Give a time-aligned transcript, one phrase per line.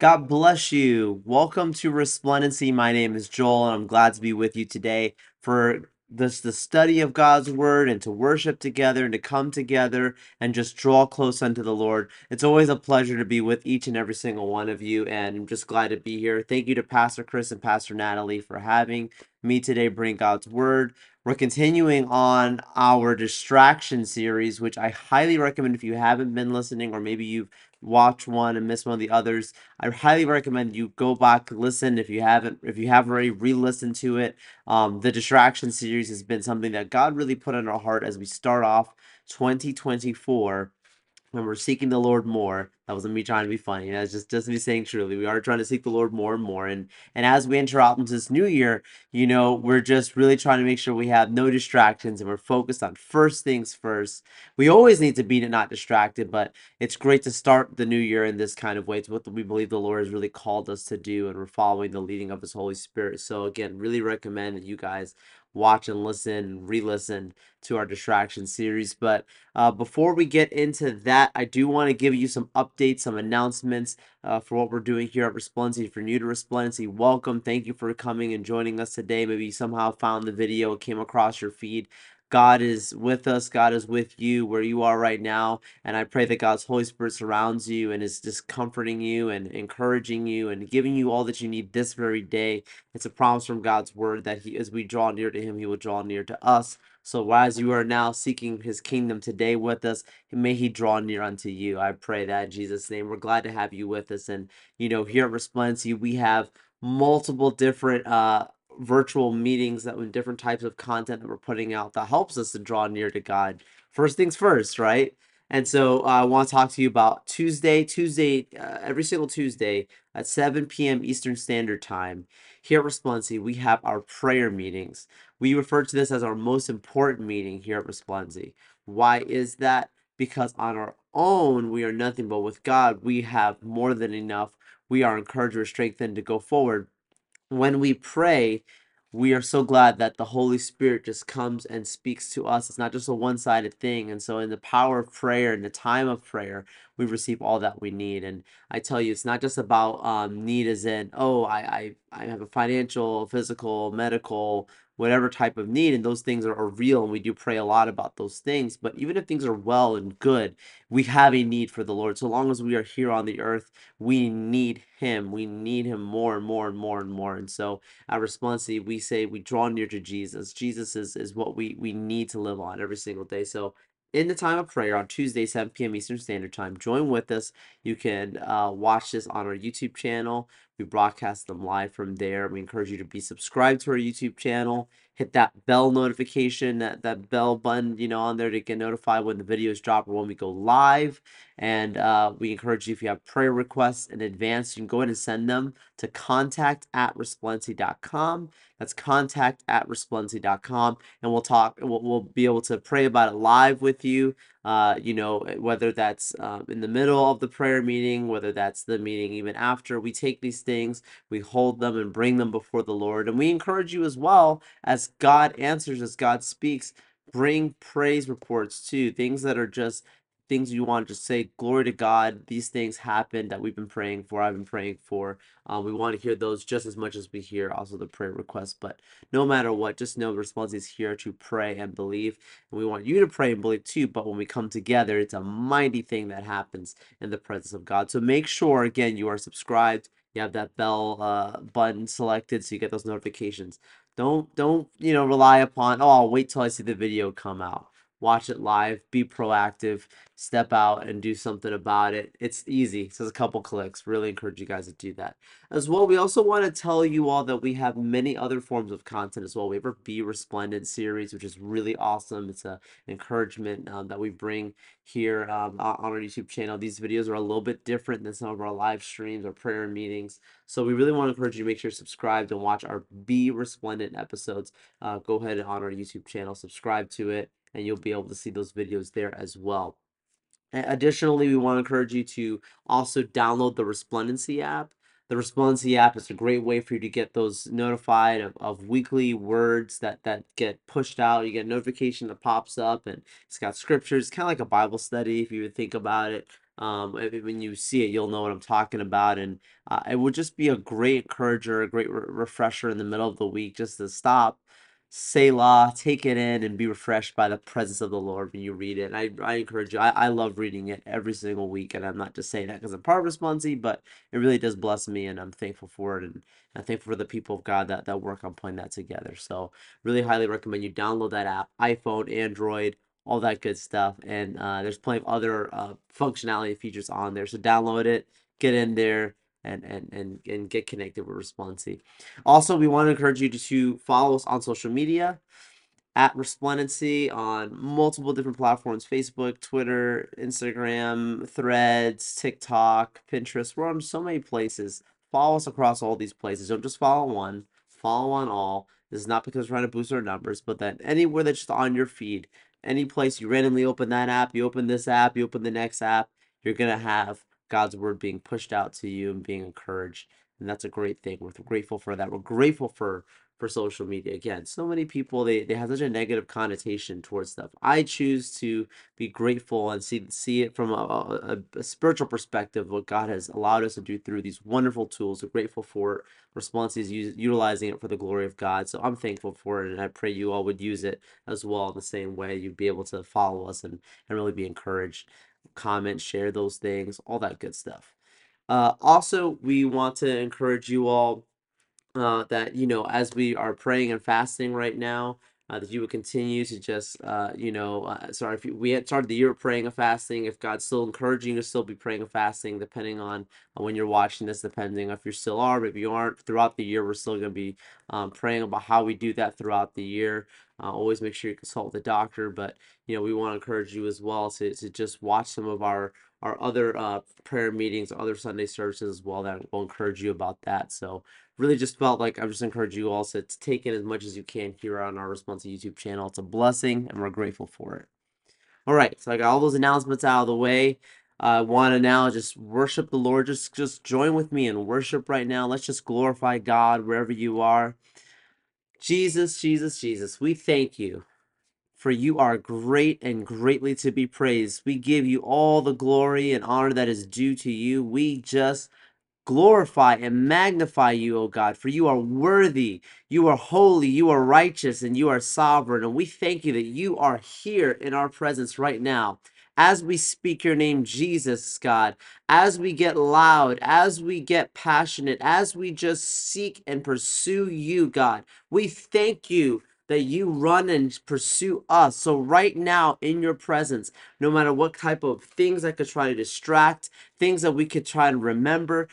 [0.00, 1.22] God bless you.
[1.24, 2.70] Welcome to Resplendency.
[2.70, 6.52] My name is Joel, and I'm glad to be with you today for this the
[6.52, 11.04] study of God's word and to worship together and to come together and just draw
[11.04, 12.10] close unto the Lord.
[12.30, 15.36] It's always a pleasure to be with each and every single one of you, and
[15.36, 16.44] I'm just glad to be here.
[16.48, 19.10] Thank you to Pastor Chris and Pastor Natalie for having
[19.42, 20.94] me today bring God's word.
[21.24, 26.94] We're continuing on our distraction series, which I highly recommend if you haven't been listening
[26.94, 27.48] or maybe you've
[27.80, 29.52] watched one and miss one of the others.
[29.80, 33.96] I highly recommend you go back listen if you haven't if you have already re-listened
[33.96, 34.36] to it.
[34.66, 38.18] Um, the distraction series has been something that God really put in our heart as
[38.18, 38.94] we start off
[39.28, 40.72] 2024
[41.32, 42.70] when we're seeking the Lord more.
[42.88, 43.90] That wasn't me trying to be funny.
[43.92, 45.16] That's just just me saying truly.
[45.18, 46.66] We are trying to seek the Lord more and more.
[46.66, 50.38] And and as we enter out into this new year, you know, we're just really
[50.38, 54.24] trying to make sure we have no distractions and we're focused on first things first.
[54.56, 58.24] We always need to be not distracted, but it's great to start the new year
[58.24, 58.98] in this kind of way.
[58.98, 61.92] It's what we believe the Lord has really called us to do, and we're following
[61.92, 63.20] the leading of His Holy Spirit.
[63.20, 65.14] So again, really recommend that you guys
[65.58, 68.94] watch and listen, re-listen to our distraction series.
[68.94, 73.00] But uh, before we get into that, I do want to give you some updates,
[73.00, 75.84] some announcements uh, for what we're doing here at Resplendency.
[75.84, 77.40] If you're new to Resplendency, welcome.
[77.40, 79.26] Thank you for coming and joining us today.
[79.26, 81.88] Maybe you somehow found the video, came across your feed.
[82.30, 83.48] God is with us.
[83.48, 85.60] God is with you where you are right now.
[85.84, 89.46] And I pray that God's Holy Spirit surrounds you and is just comforting you and
[89.48, 92.64] encouraging you and giving you all that you need this very day.
[92.94, 95.66] It's a promise from God's word that He, as we draw near to Him, He
[95.66, 96.78] will draw near to us.
[97.02, 101.22] So as you are now seeking His kingdom today with us, may He draw near
[101.22, 101.78] unto you.
[101.78, 103.08] I pray that in Jesus' name.
[103.08, 104.28] We're glad to have you with us.
[104.28, 106.50] And, you know, here at Resplendency, we have
[106.82, 108.46] multiple different uh
[108.78, 112.52] virtual meetings that with different types of content that we're putting out that helps us
[112.52, 113.62] to draw near to God.
[113.90, 115.14] First things first, right?
[115.50, 119.26] And so uh, I want to talk to you about Tuesday, Tuesday, uh, every single
[119.26, 121.00] Tuesday at 7 p.m.
[121.02, 122.26] Eastern Standard Time.
[122.60, 125.06] Here at Resplendency, we have our prayer meetings.
[125.40, 128.54] We refer to this as our most important meeting here at Resplendency.
[128.84, 129.90] Why is that?
[130.18, 134.56] Because on our own, we are nothing, but with God, we have more than enough.
[134.88, 136.88] We are encouraged or strengthened to go forward
[137.50, 138.64] when we pray,
[139.12, 142.68] we are so glad that the Holy Spirit just comes and speaks to us.
[142.68, 144.10] It's not just a one sided thing.
[144.10, 146.66] And so, in the power of prayer, in the time of prayer,
[146.98, 148.22] we receive all that we need.
[148.24, 151.58] And I tell you, it's not just about um, need, as in, oh, I,
[152.12, 156.54] I, I have a financial, physical, medical, whatever type of need and those things are,
[156.54, 158.76] are, real and we do pray a lot about those things.
[158.76, 160.56] But even if things are well and good
[160.90, 162.18] we have a need for the lord.
[162.18, 165.32] So long as we are here on the earth we need him.
[165.32, 167.36] We need him more and more and more and more.
[167.36, 170.52] And so our response we say we draw near to jesus.
[170.52, 173.44] Jesus is, is what we we need to live on every single day.
[173.44, 173.74] So
[174.12, 175.94] in the time of prayer on Tuesday, 7 p.m.
[175.94, 176.76] Eastern Standard Time.
[176.76, 177.52] Join with us.
[177.82, 180.48] You can uh, watch this on our YouTube channel.
[180.78, 182.46] We broadcast them live from there.
[182.48, 184.88] We encourage you to be subscribed to our YouTube channel.
[185.14, 189.24] Hit that bell notification, that, that bell button, you know, on there to get notified
[189.24, 191.20] when the videos drop or when we go live.
[191.58, 194.98] And uh, we encourage you, if you have prayer requests in advance, you can go
[194.98, 198.50] ahead and send them to contact at resplendency.com.
[198.78, 200.98] That's contact at resplendency.com.
[201.22, 204.34] And we'll talk, we'll, we'll be able to pray about it live with you
[204.64, 208.84] uh, you know, whether that's um, in the middle of the prayer meeting, whether that's
[208.84, 211.00] the meeting even after, we take these things,
[211.30, 213.28] we hold them and bring them before the Lord.
[213.28, 216.92] And we encourage you as well, as God answers, as God speaks,
[217.32, 220.04] bring praise reports too, things that are just
[220.48, 224.24] things you want to say, glory to God, these things happen that we've been praying
[224.24, 225.38] for, I've been praying for.
[225.66, 228.32] Um, we want to hear those just as much as we hear also the prayer
[228.32, 228.74] requests.
[228.74, 229.00] But
[229.32, 232.38] no matter what, just know the response is here to pray and believe.
[232.70, 234.08] And we want you to pray and believe too.
[234.08, 237.84] But when we come together, it's a mighty thing that happens in the presence of
[237.84, 238.10] God.
[238.10, 240.08] So make sure, again, you are subscribed.
[240.34, 243.80] You have that bell uh, button selected so you get those notifications.
[244.16, 247.62] Don't don't you know rely upon oh I'll wait till I see the video come
[247.62, 247.87] out
[248.20, 252.34] watch it live, be proactive, step out and do something about it.
[252.40, 253.02] It's easy.
[253.02, 254.06] It's just a couple clicks.
[254.06, 255.36] Really encourage you guys to do that.
[255.70, 258.90] As well, we also want to tell you all that we have many other forms
[258.90, 259.68] of content as well.
[259.68, 262.48] We have our Be Resplendent series, which is really awesome.
[262.48, 266.78] It's a encouragement um, that we bring here um, on our YouTube channel.
[266.78, 269.88] These videos are a little bit different than some of our live streams or prayer
[269.88, 270.40] meetings.
[270.66, 273.04] So we really want to encourage you to make sure you're subscribed and watch our
[273.24, 274.72] Be Resplendent episodes.
[275.00, 278.34] Uh, go ahead on our YouTube channel, subscribe to it and you'll be able to
[278.34, 279.96] see those videos there as well.
[280.72, 284.92] Additionally, we want to encourage you to also download the Resplendency app.
[285.28, 288.86] The Resplendency app is a great way for you to get those notified of, of
[288.86, 291.46] weekly words that, that get pushed out.
[291.46, 294.66] You get a notification that pops up and it's got scriptures, kind of like a
[294.66, 296.48] Bible study if you would think about it.
[296.78, 299.58] Um, when you see it, you'll know what I'm talking about, and
[299.90, 303.28] uh, it would just be a great encourager, a great re refresher in the middle
[303.28, 304.60] of the week just to stop,
[305.10, 308.72] Selah, take it in, and be refreshed by the presence of the Lord when you
[308.74, 309.12] read it.
[309.12, 309.98] And I, I encourage you.
[310.00, 312.92] I, I love reading it every single week, and I'm not just saying that because
[312.92, 314.02] I'm part of Resplendency, but
[314.32, 316.42] it really does bless me, and I'm thankful for it, and
[316.76, 319.34] I'm thankful for the people of God that that work on putting that together.
[319.36, 319.72] So,
[320.04, 324.16] really highly recommend you download that app, iPhone, Android, all that good stuff.
[324.26, 327.46] And uh, there's plenty of other uh, functionality features on there.
[327.46, 328.28] So download it,
[328.58, 329.36] get in there,
[329.68, 332.00] and and and and get connected with Resplendency.
[332.46, 335.38] Also, we want to encourage you to, to follow us on social media
[336.16, 343.76] at Resplendency on multiple different platforms Facebook, Twitter, Instagram, Threads, TikTok, Pinterest.
[343.76, 345.02] We're on so many places.
[345.30, 346.68] Follow us across all these places.
[346.68, 348.88] Don't just follow one, follow on all.
[349.10, 351.70] This is not because we're trying to boost our numbers, but that anywhere that's just
[351.70, 352.48] on your feed,
[352.84, 356.02] any place you randomly open that app, you open this app, you open the next
[356.02, 356.28] app,
[356.62, 360.28] you're going to have God's word being pushed out to you and being encouraged.
[360.60, 361.38] And that's a great thing.
[361.40, 362.30] We're grateful for that.
[362.30, 363.24] We're grateful for
[363.58, 364.34] for social media.
[364.34, 367.70] Again, so many people they, they have such a negative connotation towards stuff.
[367.82, 368.86] I choose to
[369.16, 373.48] be grateful and see see it from a, a, a spiritual perspective, what God has
[373.48, 375.42] allowed us to do through these wonderful tools.
[375.42, 376.24] We're grateful for it.
[376.54, 378.88] Resplendency's utilizing it for the glory of God.
[378.88, 381.88] So I'm thankful for it and I pray you all would use it as well
[381.90, 382.56] in the same way.
[382.56, 385.28] You'd be able to follow us and, and really be encouraged
[385.74, 388.14] comment, share those things, all that good stuff.
[388.68, 391.44] Uh, also, we want to encourage you all
[392.14, 395.38] uh, that, you know, as we are praying and fasting right now,
[395.70, 398.90] uh, that you would continue to just, uh, you know, uh, sorry, if you, we
[398.90, 401.94] had started the year praying and fasting, if God's still encouraging you to still be
[401.94, 403.46] praying and fasting, depending on
[403.78, 406.84] uh, when you're watching this, depending if you still are, maybe you aren't, throughout the
[406.84, 407.76] year, we're still going to be
[408.10, 410.46] um, praying about how we do that throughout the year.
[410.82, 412.76] Uh, always make sure you consult the doctor, but,
[413.06, 415.82] you know, we want to encourage you as well to, to just watch some of
[415.82, 420.30] our our other uh, prayer meetings, other Sunday services as well that will encourage you
[420.30, 420.92] about that.
[420.92, 421.24] So
[421.56, 424.24] really just felt like I just encourage you also to to take in as much
[424.24, 426.28] as you can here on our Resplendency YouTube channel.
[426.28, 428.06] It's a blessing and we're grateful for it.
[428.86, 430.98] All right, so I got all those announcements out of the way.
[431.40, 433.46] I uh, want to now just worship the Lord.
[433.46, 435.66] Just just join with me in worship right now.
[435.66, 437.96] Let's just glorify God wherever you are.
[439.00, 441.24] Jesus, Jesus, Jesus, we thank you
[441.96, 444.82] for you are great and greatly to be praised.
[444.86, 448.04] We give you all the glory and honor that is due to you.
[448.04, 448.90] We just
[449.44, 454.44] glorify and magnify you, O God, for you are worthy, you are holy, you are
[454.44, 456.04] righteous, and you are sovereign.
[456.04, 459.40] And we thank you that you are here in our presence right now.
[459.78, 462.16] As we speak your name, Jesus, God,
[462.50, 468.08] as we get loud, as we get passionate, as we just seek and pursue you,
[468.10, 472.16] God, we thank you that you run and pursue us.
[472.16, 476.28] So, right now, in your presence, no matter what type of things that could try
[476.30, 479.08] to distract, things that we could try to remember,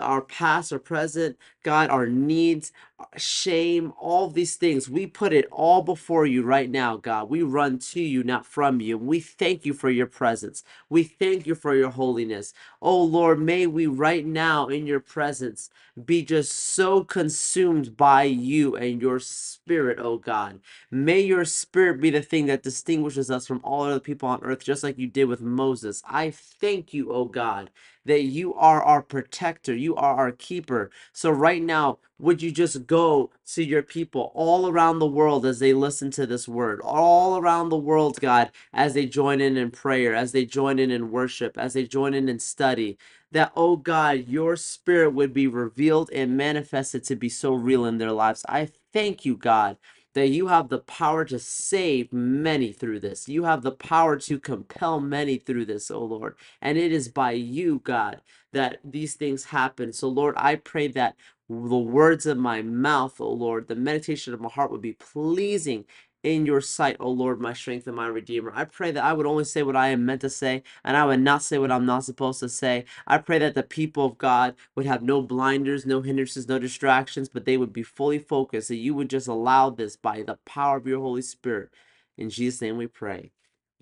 [0.00, 5.46] our past or present, God, our needs, uh, shame, all these things, we put it
[5.52, 7.30] all before you right now, God.
[7.30, 8.98] We run to you, not from you.
[8.98, 10.64] We thank you for your presence.
[10.90, 12.54] We thank you for your holiness.
[12.82, 15.70] Oh Lord, may we right now in your presence
[16.06, 20.60] be just so consumed by you and your spirit, oh God.
[20.90, 24.64] May your spirit be the thing that distinguishes us from all other people on earth,
[24.70, 26.02] just like you did with Moses.
[26.08, 27.70] I thank you, oh God,
[28.06, 30.92] that you are our protector, you are our keeper.
[31.12, 35.58] So, right now, would you just go to your people all around the world as
[35.60, 39.72] they listen to this word, all around the world, God, as they join in in
[39.72, 42.98] prayer, as they join in in worship, as they join in in study,
[43.32, 47.98] that, oh God, your spirit would be revealed and manifested to be so real in
[47.98, 48.46] their lives.
[48.48, 49.76] I thank you, God
[50.14, 53.28] that you have the power to save many through this.
[53.28, 56.36] You have the power to compel many through this, oh Lord.
[56.60, 58.20] And it is by you, God,
[58.52, 59.92] that these things happen.
[59.92, 61.16] So, Lord, I pray that
[61.48, 65.84] the words of my mouth, oh Lord, the meditation of my heart would be pleasing
[66.22, 68.52] in your sight, O Lord, my strength and my redeemer.
[68.54, 71.04] I pray that I would only say what I am meant to say, and I
[71.06, 72.84] would not say what I'm not supposed to say.
[73.06, 77.28] I pray that the people of God would have no blinders, no hindrances, no distractions,
[77.28, 80.76] but they would be fully focused, that you would just allow this by the power
[80.76, 81.70] of your Holy Spirit.
[82.18, 83.32] In Jesus' name we pray.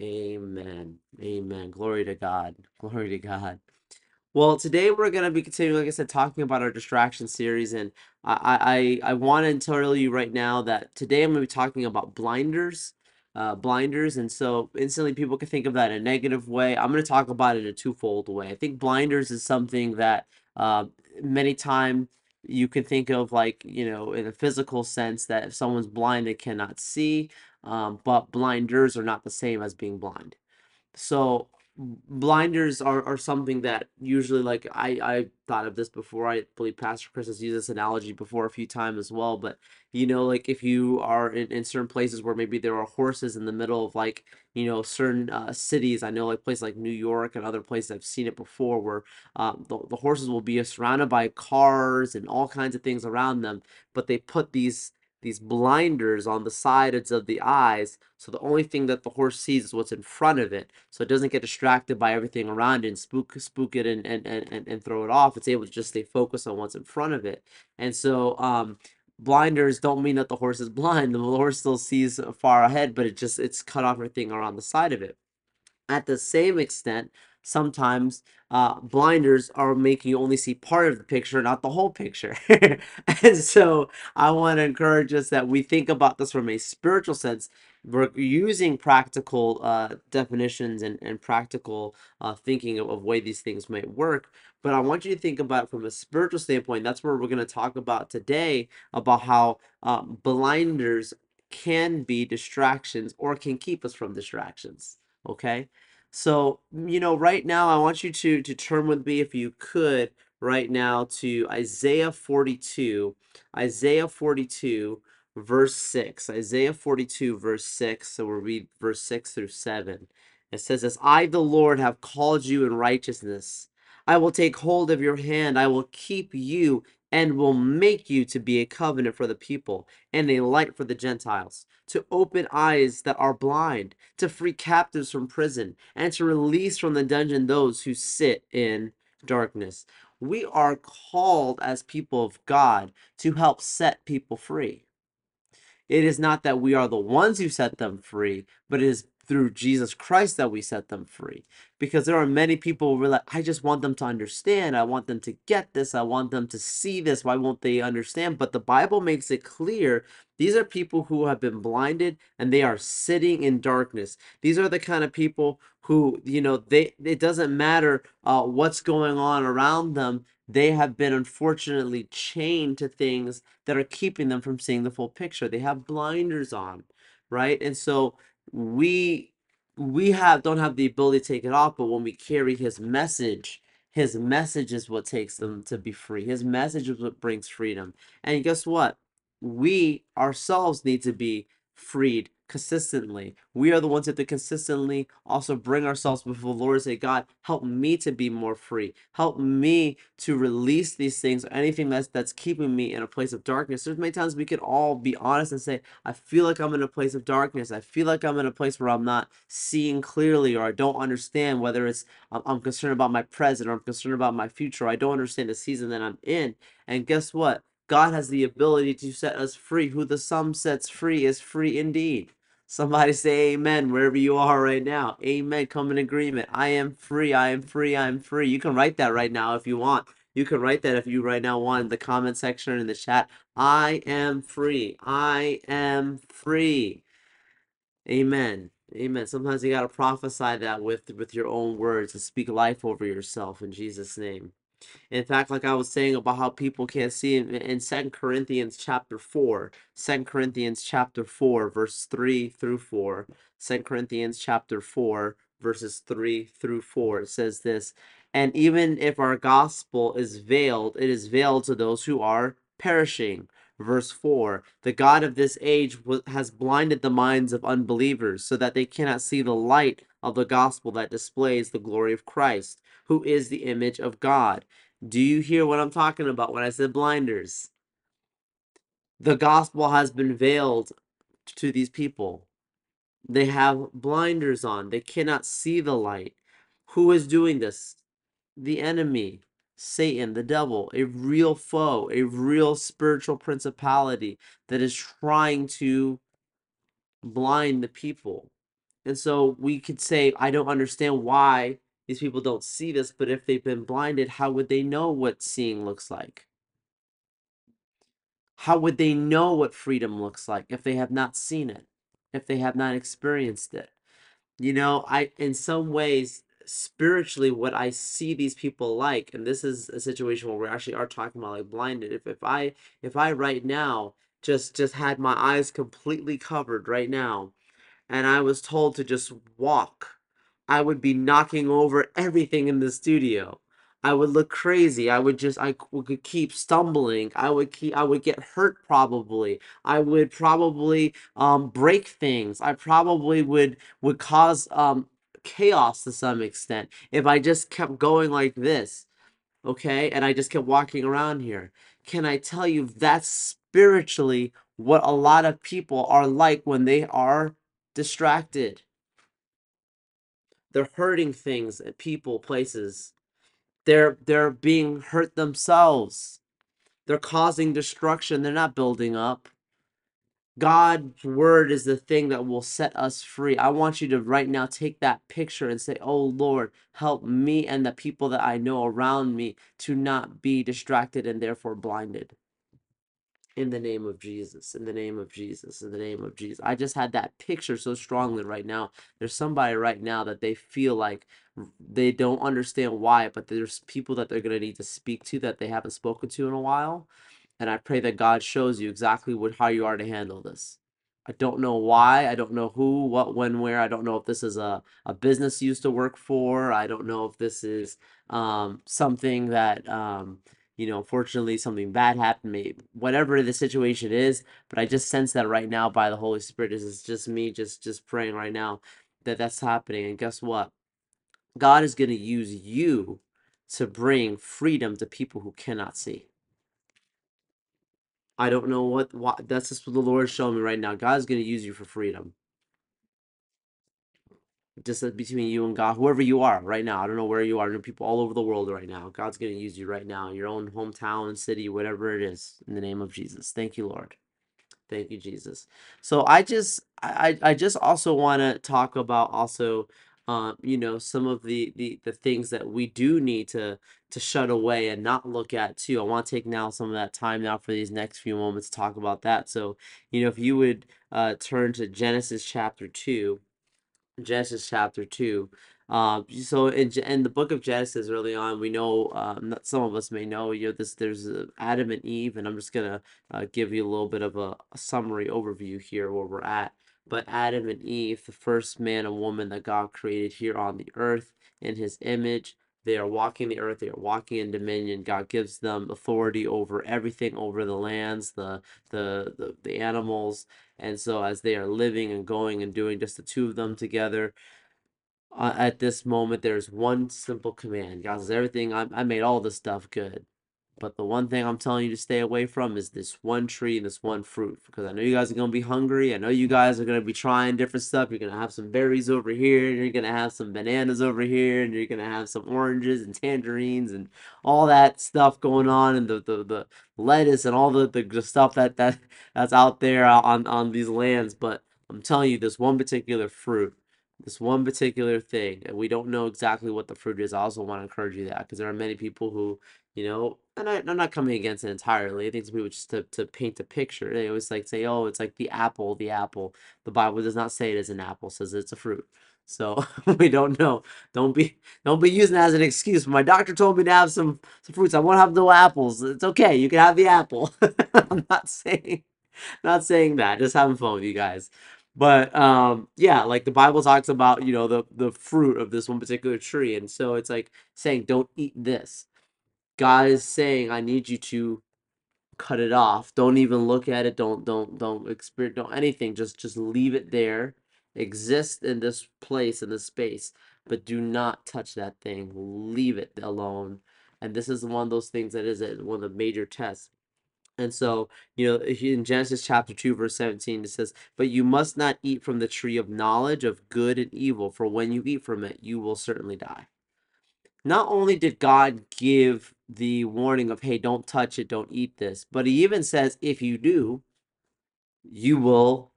[0.00, 0.98] Amen.
[1.20, 1.70] Amen.
[1.70, 2.54] Glory to God.
[2.80, 3.58] Glory to God.
[4.38, 7.72] Well, today we're going to be continuing, like I said, talking about our distraction series.
[7.72, 7.90] And
[8.22, 11.52] I, I, I want to tell you right now that today I'm going to be
[11.52, 12.92] talking about blinders.
[13.34, 14.16] Uh, blinders.
[14.16, 16.76] And so instantly people can think of that in a negative way.
[16.76, 18.46] I'm going to talk about it in a twofold way.
[18.46, 20.26] I think blinders is something that
[20.56, 20.84] uh,
[21.20, 22.06] many times
[22.44, 26.28] you can think of like, you know, in a physical sense that if someone's blind,
[26.28, 27.28] they cannot see.
[27.64, 30.36] Um, but blinders are not the same as being blind.
[30.94, 36.26] So blinders are, are something that usually like I, I thought of this before.
[36.26, 39.36] I believe Pastor Chris has used this analogy before a few times as well.
[39.36, 39.58] But
[39.92, 43.36] you know, like if you are in, in certain places where maybe there are horses
[43.36, 46.02] in the middle of like, you know, certain uh, cities.
[46.02, 49.04] I know like places like New York and other places I've seen it before where
[49.36, 53.42] um, the, the horses will be surrounded by cars and all kinds of things around
[53.42, 53.62] them,
[53.94, 54.90] but they put these
[55.22, 59.38] these blinders on the sides of the eyes so the only thing that the horse
[59.40, 60.72] sees is what's in front of it.
[60.90, 64.26] So it doesn't get distracted by everything around it and spook spook it and and,
[64.26, 65.36] and, and throw it off.
[65.36, 67.44] It's able to just stay focused on what's in front of it.
[67.78, 68.78] And so um
[69.20, 71.14] blinders don't mean that the horse is blind.
[71.14, 74.62] The horse still sees far ahead but it just it's cut off everything around the
[74.62, 75.16] side of it.
[75.88, 81.04] At the same extent sometimes uh, blinders are making you only see part of the
[81.04, 82.36] picture, not the whole picture.
[83.22, 87.14] and so I want to encourage us that we think about this from a spiritual
[87.14, 87.50] sense.
[87.84, 93.70] We're using practical uh, definitions and, and practical uh, thinking of, of way these things
[93.70, 94.30] might work.
[94.62, 96.84] But I want you to think about it from a spiritual standpoint.
[96.84, 101.14] That's where we're going to talk about today about how uh, blinders
[101.50, 104.98] can be distractions or can keep us from distractions.
[105.28, 105.68] Okay.
[106.18, 109.54] So, you know, right now I want you to to turn with me if you
[109.56, 110.10] could
[110.40, 113.14] right now to Isaiah 42.
[113.56, 115.00] Isaiah 42
[115.36, 116.28] verse 6.
[116.28, 118.10] Isaiah 42 verse 6.
[118.10, 120.08] So we'll read verse 6 through 7.
[120.50, 123.68] It says this, I the Lord have called you in righteousness.
[124.04, 125.56] I will take hold of your hand.
[125.56, 129.88] I will keep you and will make you to be a covenant for the people
[130.12, 135.10] and a light for the Gentiles, to open eyes that are blind, to free captives
[135.10, 138.92] from prison, and to release from the dungeon those who sit in
[139.24, 139.86] darkness.
[140.20, 144.84] We are called as people of God to help set people free.
[145.88, 149.06] It is not that we are the ones who set them free, but it is
[149.28, 151.44] through Jesus Christ that we set them free.
[151.78, 154.76] Because there are many people who are like, I just want them to understand.
[154.76, 155.94] I want them to get this.
[155.94, 157.24] I want them to see this.
[157.24, 158.38] Why won't they understand?
[158.38, 160.04] But the Bible makes it clear
[160.38, 164.16] these are people who have been blinded and they are sitting in darkness.
[164.42, 168.80] These are the kind of people who, you know, they it doesn't matter uh, what's
[168.80, 174.40] going on around them they have been unfortunately chained to things that are keeping them
[174.40, 175.48] from seeing the full picture.
[175.48, 176.84] They have blinders on,
[177.28, 177.60] right?
[177.62, 178.14] And so
[178.52, 179.32] we
[179.76, 182.80] we have don't have the ability to take it off, but when we carry his
[182.80, 186.24] message, his message is what takes them to be free.
[186.24, 187.94] His message is what brings freedom.
[188.24, 188.98] And guess what?
[189.40, 193.36] We ourselves need to be freed consistently.
[193.54, 196.82] We are the ones that have to consistently also bring ourselves before the Lord and
[196.82, 198.94] say, God, help me to be more free.
[199.12, 203.32] Help me to release these things, or anything that's that's keeping me in a place
[203.32, 203.84] of darkness.
[203.84, 206.82] There's many times we can all be honest and say, I feel like I'm in
[206.82, 207.70] a place of darkness.
[207.70, 210.96] I feel like I'm in a place where I'm not seeing clearly or I don't
[210.96, 214.86] understand whether it's I'm, concerned about my present or I'm concerned about my future.
[214.86, 216.54] Or I don't understand the season that I'm in.
[216.86, 217.62] And guess what?
[217.88, 219.88] God has the ability to set us free.
[219.88, 222.32] Who the Son sets free is free indeed.
[222.68, 225.18] Somebody say amen wherever you are right now.
[225.24, 225.68] Amen.
[225.68, 226.50] Come in agreement.
[226.52, 227.34] I am free.
[227.34, 227.96] I am free.
[227.96, 228.48] I am free.
[228.50, 230.08] You can write that right now if you want.
[230.34, 232.88] You can write that if you right now want in the comment section or in
[232.88, 233.30] the chat.
[233.56, 234.98] I am free.
[235.02, 237.04] I am free.
[238.10, 238.70] Amen.
[238.96, 239.26] Amen.
[239.28, 243.06] Sometimes you got to prophesy that with with your own words and speak life over
[243.06, 244.52] yourself in Jesus' name.
[245.10, 248.76] In fact, like I was saying about how people can't see in, in 2 Corinthians
[248.76, 253.26] chapter 4, 2 Corinthians chapter 4, verse 3 through 4,
[253.60, 257.94] 2 Corinthians chapter 4, verses 3 through 4, it says this,
[258.34, 263.48] and even if our gospel is veiled, it is veiled to those who are perishing.
[263.78, 268.74] Verse 4 The God of this age has blinded the minds of unbelievers so that
[268.74, 273.24] they cannot see the light of the gospel that displays the glory of Christ who
[273.24, 274.64] is the image of God.
[275.06, 277.70] Do you hear what I'm talking about when I said blinders?
[279.18, 280.92] The gospel has been veiled
[281.56, 282.46] to these people.
[283.28, 284.90] They have blinders on.
[284.90, 286.34] They cannot see the light.
[286.90, 287.96] Who is doing this?
[288.56, 289.42] The enemy,
[289.80, 296.18] Satan, the devil, a real foe, a real spiritual principality that is trying to
[297.22, 298.48] blind the people.
[299.06, 303.30] And so we could say, I don't understand why these people don't see this, but
[303.30, 306.46] if they've been blinded, how would they know what seeing looks like?
[308.56, 311.86] How would they know what freedom looks like if they have not seen it,
[312.34, 313.90] if they have not experienced it?
[314.58, 319.64] You know, I, in some ways, spiritually, what I see these people like, and this
[319.64, 322.12] is a situation where we actually are talking about like blinded.
[322.12, 327.10] If, if I, if I right now just, just had my eyes completely covered right
[327.10, 327.52] now,
[328.08, 330.18] and I was told to just walk
[330.68, 333.60] I would be knocking over everything in the studio.
[334.04, 335.10] I would look crazy.
[335.10, 337.32] I would just I could keep stumbling.
[337.34, 339.60] I would keep I would get hurt probably.
[339.84, 342.60] I would probably um break things.
[342.60, 345.08] I probably would would cause um
[345.44, 349.06] chaos to some extent if I just kept going like this.
[349.64, 350.10] Okay?
[350.10, 351.72] And I just kept walking around here.
[352.06, 357.04] Can I tell you that's spiritually what a lot of people are like when they
[357.04, 357.54] are
[357.94, 358.82] distracted?
[360.72, 363.12] They're hurting things at people, places.
[363.86, 366.40] They're they're being hurt themselves.
[367.06, 368.42] They're causing destruction.
[368.42, 369.48] They're not building up.
[370.58, 373.56] God's word is the thing that will set us free.
[373.56, 377.66] I want you to right now take that picture and say, Oh Lord, help me
[377.66, 382.34] and the people that I know around me to not be distracted and therefore blinded.
[383.56, 386.60] In the name of Jesus, in the name of Jesus, in the name of Jesus.
[386.62, 388.92] I just had that picture so strongly right now.
[389.18, 391.26] There's somebody right now that they feel like
[391.80, 395.40] they don't understand why, but there's people that they're going to need to speak to
[395.40, 397.08] that they haven't spoken to in a while.
[397.60, 400.78] And I pray that God shows you exactly what how you are to handle this.
[401.28, 402.28] I don't know why.
[402.28, 403.80] I don't know who, what, when, where.
[403.80, 406.72] I don't know if this is a, a business you used to work for.
[406.72, 407.98] I don't know if this is
[408.30, 410.38] um, something that um,
[410.78, 415.32] you know, fortunately something bad happened, maybe whatever the situation is, but I just sense
[415.34, 416.70] that right now by the Holy Spirit.
[416.72, 418.80] This is just me just just praying right now
[419.24, 420.06] that that's happening.
[420.06, 420.72] And guess what?
[421.58, 423.20] God is going to use you
[423.70, 426.27] to bring freedom to people who cannot see.
[428.38, 429.10] I don't know what,
[429.48, 430.94] that's just what the Lord showing me right now.
[430.96, 432.34] God is going to use you for freedom.
[434.84, 437.02] Just between you and God, whoever you are right now.
[437.02, 437.68] I don't know where you are.
[437.68, 439.10] There are people all over the world right now.
[439.10, 442.74] God's going to use you right now, your own hometown, city, whatever it is, in
[442.76, 443.52] the name of Jesus.
[443.52, 444.14] Thank you, Lord.
[444.90, 445.68] Thank you, Jesus.
[446.02, 449.88] So I just I I just also want to talk about also
[450.28, 453.78] um you know some of the the the things that we do need to
[454.10, 456.00] to shut away and not look at too.
[456.00, 458.70] I want to take now some of that time now for these next few moments
[458.70, 459.48] to talk about that.
[459.50, 459.76] So,
[460.10, 463.40] you know, if you would uh turn to Genesis chapter 2,
[464.22, 465.50] Genesis chapter 2.
[465.88, 469.94] Um, so in, in the book of Genesis, early on, we know um, some of
[469.94, 470.94] us may know you know this.
[470.94, 471.26] There's
[471.58, 473.00] Adam and Eve, and I'm just gonna
[473.30, 476.72] uh, give you a little bit of a, a summary overview here where we're at.
[477.08, 480.90] But Adam and Eve, the first man and woman that God created here on the
[480.94, 483.80] earth in His image, they are walking the earth.
[483.80, 485.02] They are walking in dominion.
[485.02, 490.46] God gives them authority over everything, over the lands, the the the, the animals,
[490.78, 493.76] and so as they are living and going and doing just the two of them
[493.76, 494.32] together,
[495.36, 498.02] uh, at this moment, there's one simple command.
[498.02, 500.24] God says, everything, I, I made all this stuff good.
[500.78, 503.76] But the one thing I'm telling you to stay away from is this one tree
[503.76, 504.60] and this one fruit.
[504.66, 506.14] Because I know you guys are going to be hungry.
[506.14, 508.10] I know you guys are going to be trying different stuff.
[508.10, 509.68] You're going to have some berries over here.
[509.68, 511.62] And you're going to have some bananas over here.
[511.62, 514.08] And you're going to have some oranges and tangerines and
[514.44, 515.96] all that stuff going on.
[515.96, 518.98] And the, the, the lettuce and all the, the stuff that, that
[519.34, 521.34] that's out there on, on these lands.
[521.34, 523.74] But I'm telling you, this one particular fruit
[524.24, 527.32] this one particular thing, and we don't know exactly what the fruit is.
[527.32, 529.60] I also want to encourage you that because there are many people who,
[529.98, 532.26] you know, and I, I'm not coming against it entirely.
[532.28, 534.12] I think people just to, to paint a picture.
[534.12, 537.52] They always like say, "Oh, it's like the apple, the apple." The Bible does not
[537.52, 539.06] say it is an apple; says it's a fruit.
[539.46, 539.84] So
[540.18, 540.82] we don't know.
[541.14, 543.06] Don't be don't be using that as an excuse.
[543.06, 544.94] My doctor told me to have some some fruits.
[544.94, 546.02] I won't have no apples.
[546.02, 546.56] It's okay.
[546.56, 547.52] You can have the apple.
[547.94, 549.04] I'm not saying
[549.64, 550.38] not saying that.
[550.38, 551.50] Just having fun with you guys.
[551.96, 555.88] But um, yeah, like the Bible talks about, you know, the the fruit of this
[555.90, 559.07] one particular tree, and so it's like saying, "Don't eat this."
[559.78, 561.62] God is saying, "I need you to
[562.38, 563.14] cut it off.
[563.16, 564.16] Don't even look at it.
[564.16, 566.14] Don't don't don't experience don't anything.
[566.16, 567.56] Just just leave it there.
[567.96, 570.32] Exist in this place in this space,
[570.66, 572.32] but do not touch that thing.
[572.34, 573.80] Leave it alone."
[574.22, 576.90] And this is one of those things that is one of the major tests
[577.58, 581.76] and so, you know, in Genesis chapter 2, verse 17, it says, But you must
[581.76, 585.24] not eat from the tree of knowledge of good and evil, for when you eat
[585.24, 586.66] from it, you will certainly die.
[587.64, 592.24] Not only did God give the warning of, hey, don't touch it, don't eat this,
[592.30, 594.02] but he even says, if you do,
[595.02, 595.92] you will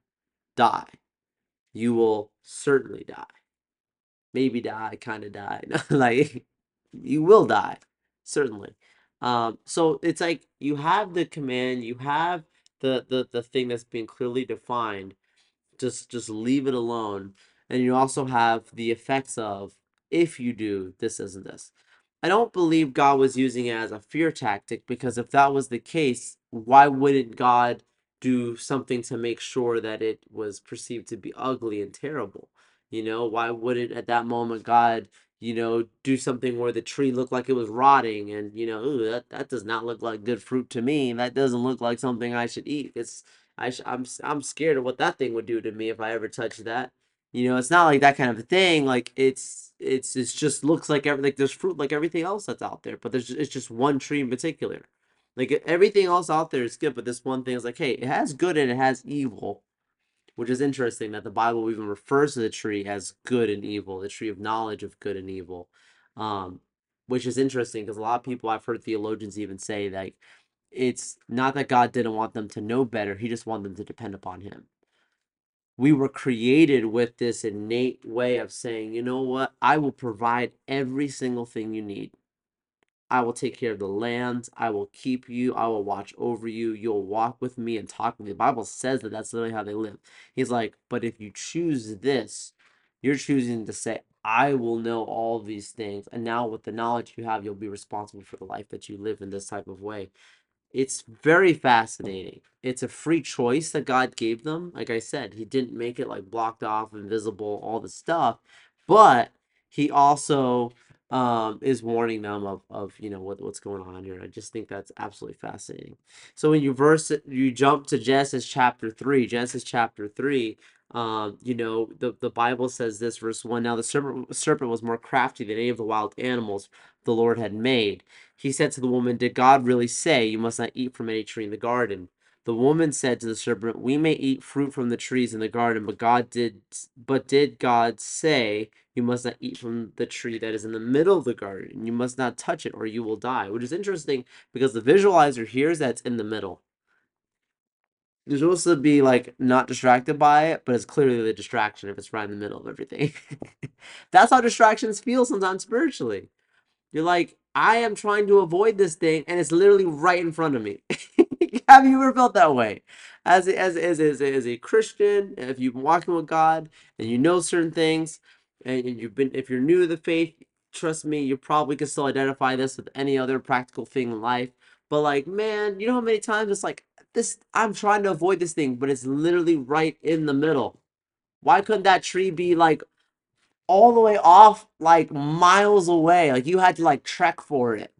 [0.56, 0.88] die.
[1.72, 3.24] You will certainly die.
[4.34, 5.62] Maybe die, kind of die.
[5.90, 6.44] like,
[6.92, 7.78] you will die,
[8.24, 8.74] certainly.
[9.20, 12.44] Um, so it's like you have the command, you have
[12.80, 15.14] the the the thing that's being clearly defined.
[15.78, 17.34] Just just leave it alone.
[17.70, 19.76] And you also have the effects of
[20.10, 21.72] if you do this, isn't this.
[22.22, 25.70] I don't believe God was using it as a fear tactic because if that was
[25.70, 27.84] the case, why wouldn't God
[28.20, 32.50] do something to make sure that it was perceived to be ugly and terrible?
[32.90, 35.08] You know, why wouldn't at that moment God,
[35.40, 38.84] you know, do something where the tree looked like it was rotting and, you know,
[38.84, 41.14] ooh, that, that does not look like good fruit to me.
[41.14, 42.92] That doesn't look like something I should eat.
[42.96, 43.24] It's
[43.58, 46.12] I sh- I'm I'm scared of what that thing would do to me if I
[46.12, 46.92] ever touched that.
[47.32, 48.84] You know, it's not like that kind of a thing.
[48.86, 52.62] Like it's it's it's just looks like every like there's fruit like everything else that's
[52.62, 54.82] out there, but there's it's just one tree in particular.
[55.36, 58.04] Like everything else out there is good, but this one thing is like, hey, it
[58.06, 59.62] has good and it has evil,
[60.36, 64.00] which is interesting that the Bible even refers to the tree as good and evil,
[64.00, 65.68] the tree of knowledge of good and evil.
[66.16, 66.60] Um,
[67.08, 70.16] which is interesting because a lot of people I've heard theologians even say like
[70.70, 73.84] it's not that God didn't want them to know better, he just wanted them to
[73.84, 74.64] depend upon him.
[75.82, 80.52] We were created with this innate way of saying, you know what, I will provide
[80.68, 82.12] every single thing you need.
[83.10, 84.48] I will take care of the land.
[84.56, 85.56] I will keep you.
[85.56, 86.70] I will watch over you.
[86.72, 88.30] You'll walk with me and talk with me.
[88.30, 89.98] The Bible says that that's literally how they live.
[90.36, 92.52] He's like, but if you choose this,
[93.02, 96.08] you're choosing to say, I will know all these things.
[96.12, 98.96] And now, with the knowledge you have, you'll be responsible for the life that you
[98.96, 100.10] live in this type of way.
[100.72, 102.40] It's very fascinating.
[102.62, 104.72] It's a free choice that God gave them.
[104.74, 108.38] Like I said, He didn't make it like blocked off, invisible, all the stuff,
[108.88, 109.32] but
[109.68, 110.72] He also
[111.10, 114.20] um, is warning them of, of you know what what's going on here.
[114.22, 115.96] I just think that's absolutely fascinating.
[116.34, 119.26] So when you verse you jump to Genesis chapter three.
[119.26, 120.58] Genesis chapter three.
[120.92, 123.62] Um, you know the the Bible says this verse one.
[123.64, 126.68] Now the serpent serpent was more crafty than any of the wild animals
[127.04, 128.02] the Lord had made.
[128.36, 131.24] He said to the woman, Did God really say, You must not eat from any
[131.24, 132.08] tree in the garden?
[132.44, 135.48] The woman said to the serpent, We may eat fruit from the trees in the
[135.48, 136.62] garden, but God did
[136.96, 140.80] but did God say, You must not eat from the tree that is in the
[140.80, 141.86] middle of the garden?
[141.86, 143.48] You must not touch it, or you will die.
[143.50, 146.60] Which is interesting because the visualizer hears that's in the middle.
[148.26, 151.98] You're supposed to be like not distracted by it, but it's clearly the distraction if
[151.98, 153.12] it's right in the middle of everything.
[154.12, 156.28] That's how distractions feel sometimes spiritually.
[156.92, 160.56] You're like, I am trying to avoid this thing, and it's literally right in front
[160.56, 160.82] of me.
[161.68, 162.82] Have you ever felt that way?
[163.24, 167.08] As a, as as as as a Christian, if you've been walking with God and
[167.08, 168.20] you know certain things,
[168.64, 170.34] and you've been if you're new to the faith,
[170.72, 174.50] trust me, you probably can still identify this with any other practical thing in life.
[174.90, 177.38] But like, man, you know how many times it's like this?
[177.54, 180.78] I'm trying to avoid this thing, but it's literally right in the middle.
[181.42, 182.82] Why couldn't that tree be like
[183.72, 186.30] all the way off like miles away.
[186.32, 187.92] Like you had to like trek for it.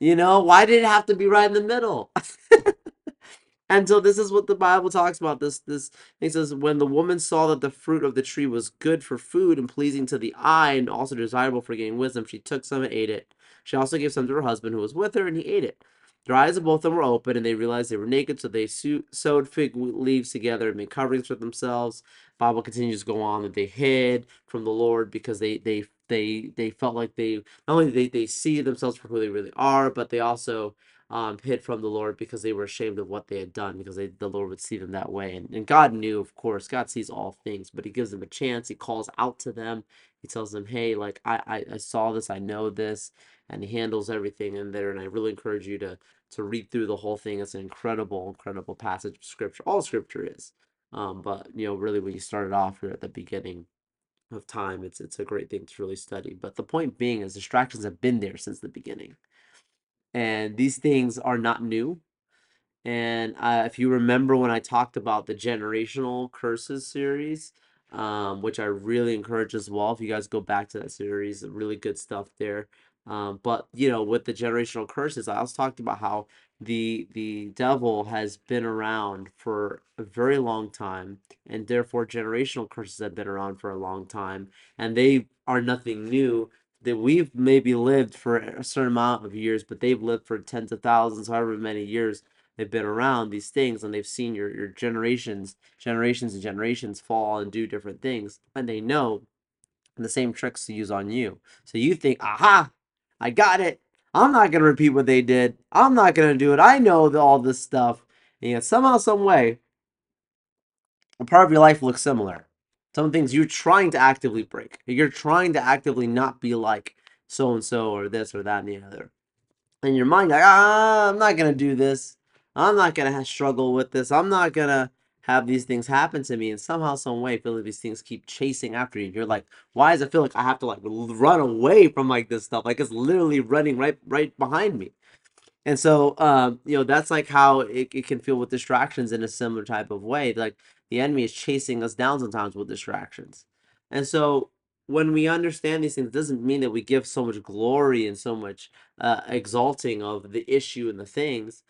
[0.00, 2.10] You know, why did it have to be right in the middle?
[3.72, 5.40] And so this is what the Bible talks about.
[5.40, 8.68] This this it says when the woman saw that the fruit of the tree was
[8.68, 12.38] good for food and pleasing to the eye and also desirable for gaining wisdom, she
[12.38, 13.34] took some and ate it.
[13.64, 15.82] She also gave some to her husband who was with her, and he ate it.
[16.26, 18.48] Their eyes of both of them were open, and they realized they were naked, so
[18.48, 22.02] they sewed fig leaves together and made coverings for themselves.
[22.42, 26.52] Bible continues to go on that they hid from the Lord because they they they
[26.56, 27.36] they felt like they
[27.68, 30.74] not only they they see themselves for who they really are, but they also
[31.10, 33.96] um, hid from the Lord because they were ashamed of what they had done because
[33.96, 35.36] they, the Lord would see them that way.
[35.36, 38.26] And, and God knew, of course, God sees all things, but He gives them a
[38.26, 38.68] chance.
[38.68, 39.84] He calls out to them.
[40.20, 43.12] He tells them, hey, like, I, I, I saw this, I know this,
[43.48, 44.90] and He handles everything in there.
[44.90, 45.98] And I really encourage you to,
[46.32, 47.40] to read through the whole thing.
[47.40, 49.62] It's an incredible, incredible passage of Scripture.
[49.66, 50.52] All Scripture is.
[50.92, 53.66] Um, but, you know, really, when you started off here at the beginning,
[54.30, 57.34] of time it's it's a great thing to really study but the point being is
[57.34, 59.14] distractions have been there since the beginning
[60.14, 62.00] and these things are not new.
[62.84, 67.52] And uh, if you remember when I talked about the generational curses series,
[67.92, 71.46] um, which I really encourage as well, if you guys go back to that series,
[71.46, 72.68] really good stuff there.
[73.06, 76.26] Um, but you know, with the generational curses, I also talked about how
[76.60, 82.98] the the devil has been around for a very long time, and therefore generational curses
[82.98, 86.50] have been around for a long time, and they are nothing new
[86.82, 90.72] that we've maybe lived for a certain amount of years, but they've lived for tens
[90.72, 92.22] of thousands, however many years
[92.56, 97.38] they've been around these things, and they've seen your your generations, generations and generations fall
[97.38, 99.22] and do different things, and they know
[99.96, 101.40] the same tricks to use on you.
[101.64, 102.70] So you think, aha,
[103.22, 103.80] I got it.
[104.12, 105.56] I'm not gonna repeat what they did.
[105.70, 106.60] I'm not gonna do it.
[106.60, 108.04] I know the, all this stuff.
[108.42, 109.60] And yet somehow, some way,
[111.20, 112.48] a part of your life looks similar.
[112.94, 114.80] Some things you're trying to actively break.
[114.86, 116.96] You're trying to actively not be like
[117.28, 119.12] so and so or this or that and the other.
[119.82, 122.16] And your mind like, ah, I'm not gonna do this.
[122.56, 124.10] I'm not gonna ha- struggle with this.
[124.10, 124.90] I'm not gonna
[125.22, 126.50] have these things happen to me.
[126.50, 129.10] And somehow, some way, feel like these things keep chasing after you.
[129.12, 132.28] You're like, why does it feel like I have to like run away from like
[132.28, 132.64] this stuff?
[132.64, 134.92] Like it's literally running right right behind me.
[135.64, 139.22] And so, um, you know, that's like how it, it can feel with distractions in
[139.22, 140.32] a similar type of way.
[140.34, 140.56] Like
[140.90, 143.46] the enemy is chasing us down sometimes with distractions.
[143.90, 144.50] And so
[144.88, 148.18] when we understand these things, it doesn't mean that we give so much glory and
[148.18, 151.62] so much uh, exalting of the issue and the things.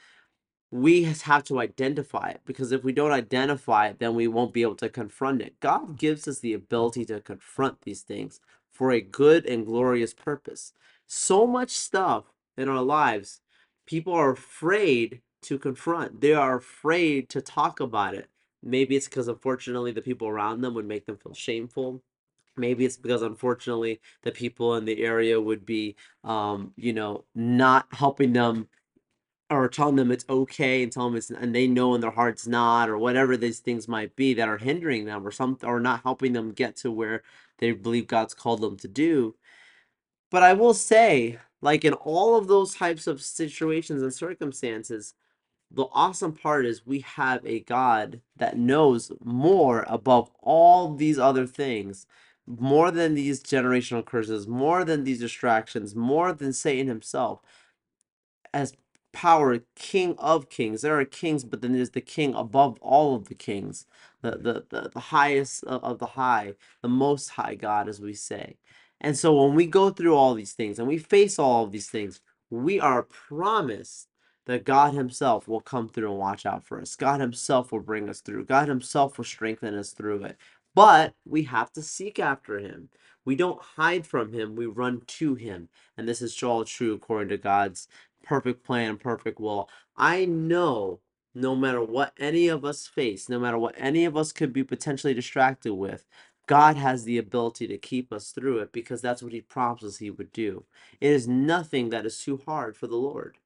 [0.72, 4.62] We have to identify it because if we don't identify it, then we won't be
[4.62, 5.60] able to confront it.
[5.60, 8.40] God gives us the ability to confront these things
[8.72, 10.72] for a good and glorious purpose.
[11.06, 12.24] So much stuff
[12.56, 13.42] in our lives,
[13.86, 16.22] people are afraid to confront.
[16.22, 18.28] They are afraid to talk about it.
[18.62, 22.02] Maybe it's because unfortunately the people around them would make them feel shameful
[22.56, 27.86] maybe it's because unfortunately the people in the area would be um you know not
[27.92, 28.68] helping them
[29.56, 32.46] or telling them it's okay and telling them it's and they know in their hearts
[32.46, 36.02] not or whatever these things might be that are hindering them or some or not
[36.02, 37.22] helping them get to where
[37.58, 39.34] they believe God's called them to do.
[40.30, 45.14] But I will say like in all of those types of situations and circumstances
[45.74, 51.46] the awesome part is we have a God that knows more above all these other
[51.46, 52.06] things,
[52.46, 57.40] more than these generational curses, more than these distractions, more than Satan himself
[58.52, 58.74] as
[59.12, 60.82] power, king of kings.
[60.82, 63.86] There are kings, but then there's the king above all of the kings,
[64.22, 68.56] the the the, the highest of, the high, the most high God, as we say.
[69.00, 71.90] And so when we go through all these things and we face all of these
[71.90, 72.20] things,
[72.50, 74.08] we are promised
[74.46, 76.96] that God Himself will come through and watch out for us.
[76.96, 78.44] God Himself will bring us through.
[78.46, 80.36] God Himself will strengthen us through it.
[80.74, 82.88] But we have to seek after Him.
[83.24, 85.68] We don't hide from Him, we run to Him.
[85.96, 87.88] And this is all true according to God's
[88.22, 89.68] perfect plan, perfect will.
[89.96, 91.00] I know
[91.34, 94.64] no matter what any of us face, no matter what any of us could be
[94.64, 96.06] potentially distracted with,
[96.46, 100.10] God has the ability to keep us through it because that's what He promises He
[100.10, 100.64] would do.
[101.00, 103.38] It is nothing that is too hard for the Lord.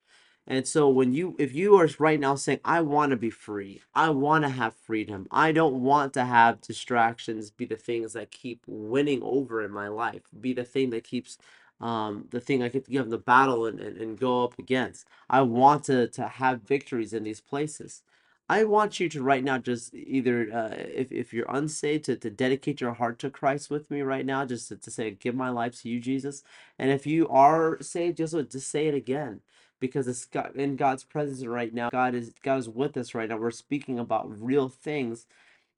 [0.47, 3.83] And so when you if you are right now saying I want to be free,
[3.95, 5.29] I want to have freedom.
[5.33, 9.89] I don't want to have distractions be the things that keep winning over in my
[9.89, 11.39] life, be the thing that keeps
[11.81, 14.59] um the thing I get to give in the battle and, and, and go up
[14.59, 15.07] against.
[15.29, 18.03] I want to to have victories in these places.
[18.49, 22.31] I want you to right now just either uh, if, if you're unsaved to, to
[22.31, 25.49] dedicate your heart to Christ with me right now, just to, to say give my
[25.49, 26.45] life to you, Jesus.
[26.79, 29.41] And if you are saved, just just say it again
[29.81, 31.91] because it's God, in God's presence right now.
[31.91, 33.37] God is God is with us right now.
[33.37, 35.27] We're speaking about real things.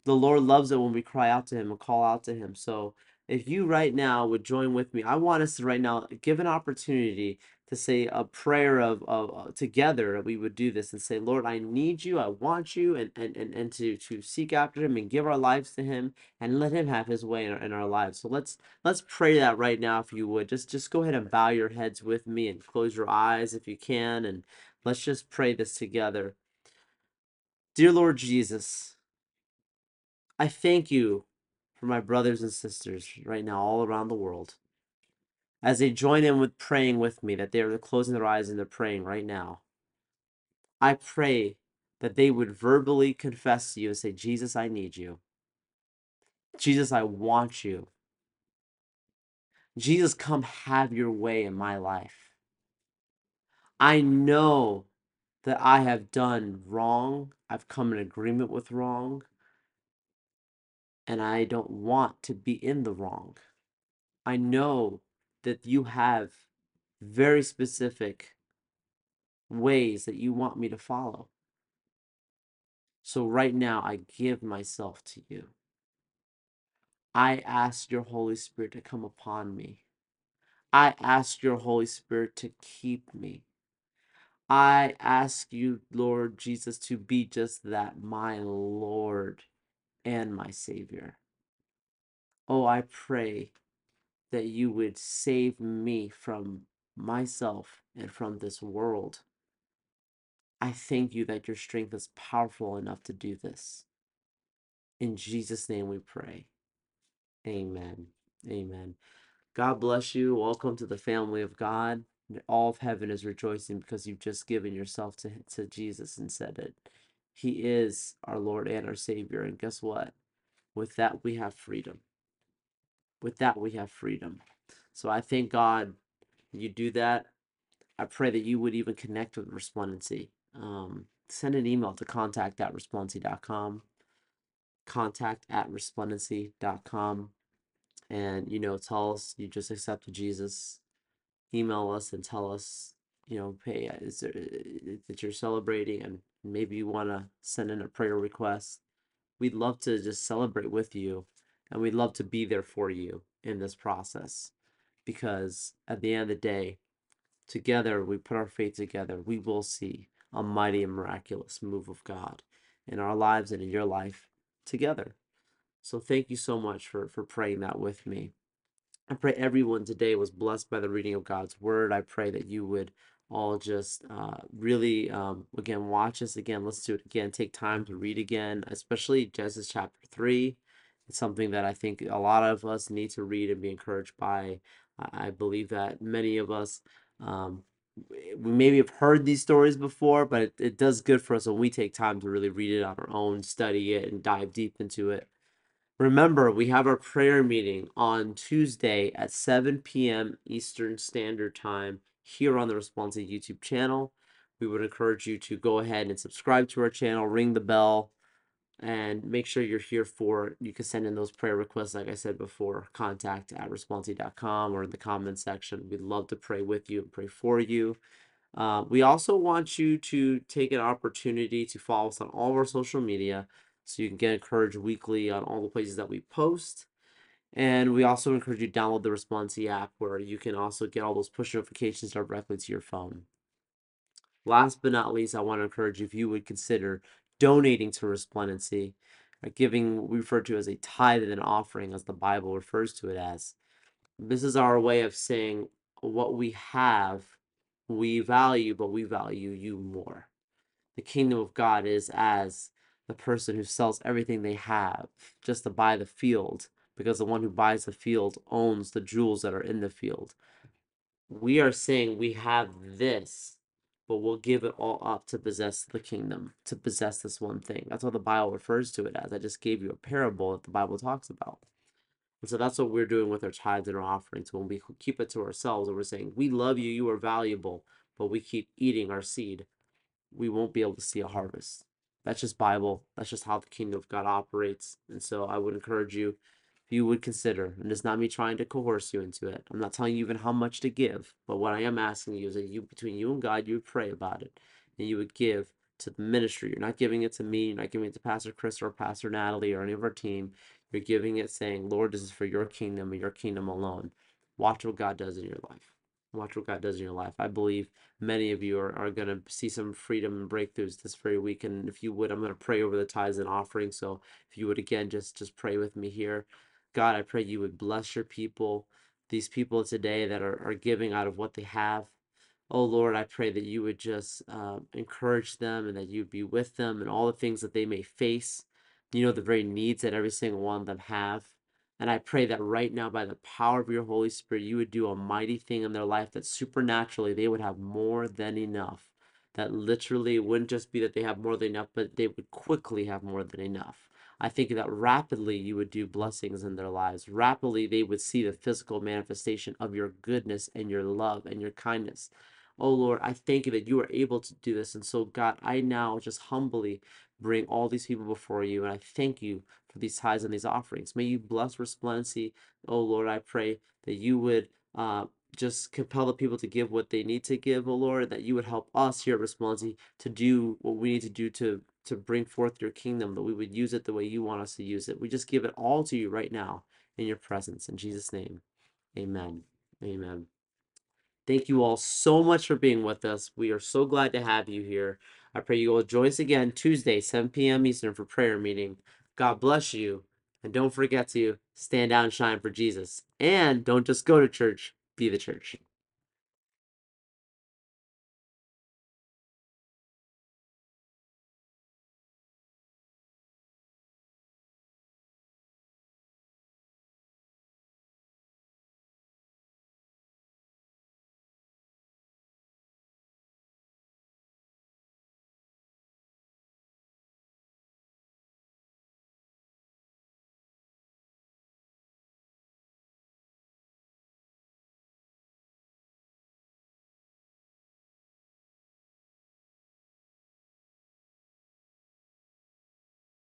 [0.05, 2.55] The Lord loves it when we cry out to Him and call out to Him.
[2.55, 2.95] So
[3.29, 6.41] if you right now would join with me, I want us to right now give
[6.41, 7.39] an opportunity
[7.69, 10.21] to say a prayer of, of uh, together.
[10.23, 13.37] We would do this and say, Lord, I need you, I want you, and and
[13.37, 16.73] and, and to to seek after Him and give our lives to Him and let
[16.73, 18.21] Him have His way in our, in our lives.
[18.21, 20.49] So let's let's pray that right now, if you would.
[20.49, 23.69] Just just go ahead and bow your heads with me and close your eyes if
[23.69, 24.45] you can, and
[24.85, 26.35] let's just pray this together.
[27.75, 28.97] Dear Lord Jesus,
[30.39, 31.27] I thank you
[31.79, 34.55] for my brothers and sisters right now all around the world
[35.63, 38.67] as they join in with praying with me, that they're closing their eyes and they're
[38.67, 39.61] praying right now.
[40.81, 41.57] I pray
[42.01, 45.19] that they would verbally confess to you and say, Jesus, I need you.
[46.57, 47.89] Jesus, I want you.
[49.77, 52.35] Jesus, come have your way in my life.
[53.81, 54.85] I know
[55.45, 57.33] that I have done wrong.
[57.51, 59.23] I've come in agreement with wrong.
[61.09, 63.39] And I don't want to be in the wrong.
[64.27, 65.01] I know
[65.43, 66.31] that you have
[67.01, 68.35] very specific
[69.49, 71.29] ways that you want me to follow.
[73.03, 75.47] So right now, I give myself to you.
[77.15, 79.85] I ask your Holy Spirit to come upon me.
[80.75, 83.45] I ask your Holy Spirit to keep me.
[84.51, 89.43] I ask you, Lord Jesus, to be just that, my Lord
[90.05, 91.19] and my Savior.
[92.49, 93.53] Oh, I pray
[94.33, 96.63] that you would save me from
[96.97, 99.21] myself and from this world.
[100.61, 103.85] I thank you that your strength is powerful enough to do this.
[105.01, 106.47] In Jesus' name we pray.
[107.47, 108.07] Amen.
[108.51, 108.95] Amen.
[109.55, 110.37] God bless you.
[110.37, 112.05] Welcome to the family of God.
[112.49, 116.59] All of heaven is rejoicing because you've just given yourself to, to Jesus and said
[116.59, 116.75] it.
[117.39, 119.43] He is our Lord and our Savior.
[119.43, 120.15] And guess what?
[120.75, 122.01] With that, we have freedom.
[123.23, 124.41] With that, we have freedom.
[124.93, 125.95] So I thank God
[126.53, 127.27] you do that.
[127.99, 130.31] I pray that you would even connect with Resplendency.
[130.55, 133.83] Um, send an email to contact at resplendency.com.
[134.87, 137.31] Contact at resplendency.com
[138.11, 140.81] and you know tell us you just accepted jesus
[141.55, 142.95] email us and tell us
[143.29, 147.11] you know hey uh, is there uh, uh, that you're celebrating and maybe you want
[147.11, 148.81] to send in a prayer request
[149.41, 151.27] we'd love to just celebrate with you
[151.71, 154.53] And we'd love to be there for you in this process
[155.07, 156.79] because at the end of the day,
[157.49, 162.05] together we put our faith together, we will see a mighty and miraculous move of
[162.05, 162.43] God
[162.87, 164.29] in our lives and in your life
[164.67, 165.17] together.
[165.83, 168.33] So thank you so much for for praying that with me.
[169.09, 171.93] I pray everyone today was blessed by the reading of God's word.
[171.93, 172.93] I pray that you would
[173.31, 177.85] all just uh, really, um, again, watch us again, listen to it again, take time
[177.85, 180.57] to read again, especially Genesis chapter 3.
[181.09, 184.15] It's something that I think a lot of us need to read and be encouraged
[184.19, 184.61] by.
[184.99, 186.81] I, I believe that many of us,
[187.21, 187.65] um,
[188.11, 191.59] we maybe have heard these stories before, but it, it does good for us when
[191.59, 194.77] we take time to really read it on our own, study it, and dive deep
[194.79, 195.29] into it.
[195.99, 200.39] Remember, we have our prayer meeting on Tuesday at 7 p.m.
[200.47, 202.01] Eastern Standard Time
[202.37, 204.13] here on the Resplendency YouTube channel.
[204.61, 208.11] We would encourage you to go ahead and subscribe to our channel, ring the bell,
[208.81, 212.15] and make sure you're here for you can send in those prayer requests like i
[212.15, 215.89] said before contact at resplendency.com or in the comment section.
[215.91, 217.97] We'd love to pray with you and pray for you.
[218.57, 222.57] Uh, we also want you to take an opportunity to follow us on all of
[222.57, 223.47] our social media
[223.85, 226.87] so you can get encouraged weekly on all the places that we post
[227.55, 231.03] and we also encourage you to download the Resplendency app where you can also get
[231.03, 233.23] all those push notifications directly to your phone
[234.45, 237.03] last but not least i want to encourage you if you would consider
[237.39, 238.95] donating to Resplendency,
[239.45, 242.55] uh, giving what we refer to as a tithe and an offering, as the Bible
[242.55, 243.55] refers to it as.
[244.19, 245.69] This is our way of saying
[246.01, 247.25] what we have,
[247.89, 250.29] we value, but we value you more.
[250.97, 252.71] The kingdom of God is as
[253.07, 255.09] the person who sells everything they have
[255.43, 259.41] just to buy the field, because the one who buys the field owns the jewels
[259.43, 260.35] that are in the field.
[261.31, 263.59] We are saying we have this
[264.09, 267.87] but we'll give it all up to possess the kingdom, to possess this one thing.
[267.91, 269.33] That's what the Bible refers to it as.
[269.33, 271.59] I just gave you a parable that the Bible talks about.
[272.41, 274.53] And so that's what we're doing with our tithes and our offerings.
[274.53, 277.85] When we keep it to ourselves and we're saying, We love you, you are valuable,
[278.17, 279.67] but we keep eating our seed,
[280.35, 281.85] we won't be able to see a harvest.
[282.25, 283.05] That's just Bible.
[283.17, 284.97] That's just how the kingdom of God operates.
[285.11, 286.37] And so I would encourage you
[286.91, 289.67] you would consider, and it's not me trying to coerce you into it.
[289.71, 292.49] I'm not telling you even how much to give, but what I am asking you
[292.49, 294.59] is that you, between you and God, you would pray about it,
[294.99, 296.71] and you would give to the ministry.
[296.71, 297.69] You're not giving it to me.
[297.69, 300.53] You're not giving it to Pastor Chris or Pastor Natalie or any of our team.
[300.93, 304.13] You're giving it saying, Lord, this is for your kingdom and your kingdom alone.
[304.57, 305.93] Watch what God does in your life.
[306.33, 307.35] Watch what God does in your life.
[307.39, 307.89] I believe
[308.21, 311.65] many of you are, are going to see some freedom and breakthroughs this very week.
[311.65, 313.97] And if you would, I'm going to pray over the tithes and offerings.
[313.97, 314.21] So
[314.51, 316.47] if you would, again, just just pray with me here.
[316.99, 318.85] God, I pray you would bless your people,
[319.29, 322.07] these people today that are, are giving out of what they have.
[322.73, 326.43] Oh Lord, I pray that you would just uh, encourage them and that you'd be
[326.43, 328.65] with them and all the things that they may face.
[329.13, 331.45] You know, the very needs that every single one of them have.
[332.01, 334.91] And I pray that right now, by the power of your Holy Spirit, you would
[334.91, 339.05] do a mighty thing in their life that supernaturally they would have more than enough.
[339.55, 343.05] That literally wouldn't just be that they have more than enough, but they would quickly
[343.05, 344.08] have more than enough.
[344.41, 347.29] I think that rapidly you would do blessings in their lives.
[347.29, 351.73] Rapidly they would see the physical manifestation of your goodness and your love and your
[351.73, 352.31] kindness.
[352.79, 354.95] Oh Lord, I thank you that you are able to do this.
[354.95, 357.01] And so, God, I now just humbly
[357.41, 358.85] bring all these people before you.
[358.85, 361.17] And I thank you for these tithes and these offerings.
[361.17, 362.53] May you bless Resplendency.
[362.87, 365.25] Oh Lord, I pray that you would uh,
[365.57, 368.55] just compel the people to give what they need to give, oh Lord, that you
[368.55, 372.17] would help us here at Resplendency to do what we need to do to to
[372.17, 374.83] bring forth your kingdom, that we would use it the way you want us to
[374.83, 375.21] use it.
[375.21, 376.85] We just give it all to you right now
[377.17, 377.89] in your presence.
[377.89, 378.63] In Jesus' name,
[379.17, 379.63] amen.
[380.03, 380.47] Amen.
[381.47, 383.51] Thank you all so much for being with us.
[383.57, 385.19] We are so glad to have you here.
[385.55, 387.87] I pray you will join us again Tuesday, 7 p.m.
[387.87, 388.99] Eastern for prayer meeting.
[389.35, 390.25] God bless you.
[390.63, 393.23] And don't forget to stand out and shine for Jesus.
[393.41, 395.77] And don't just go to church, be the church.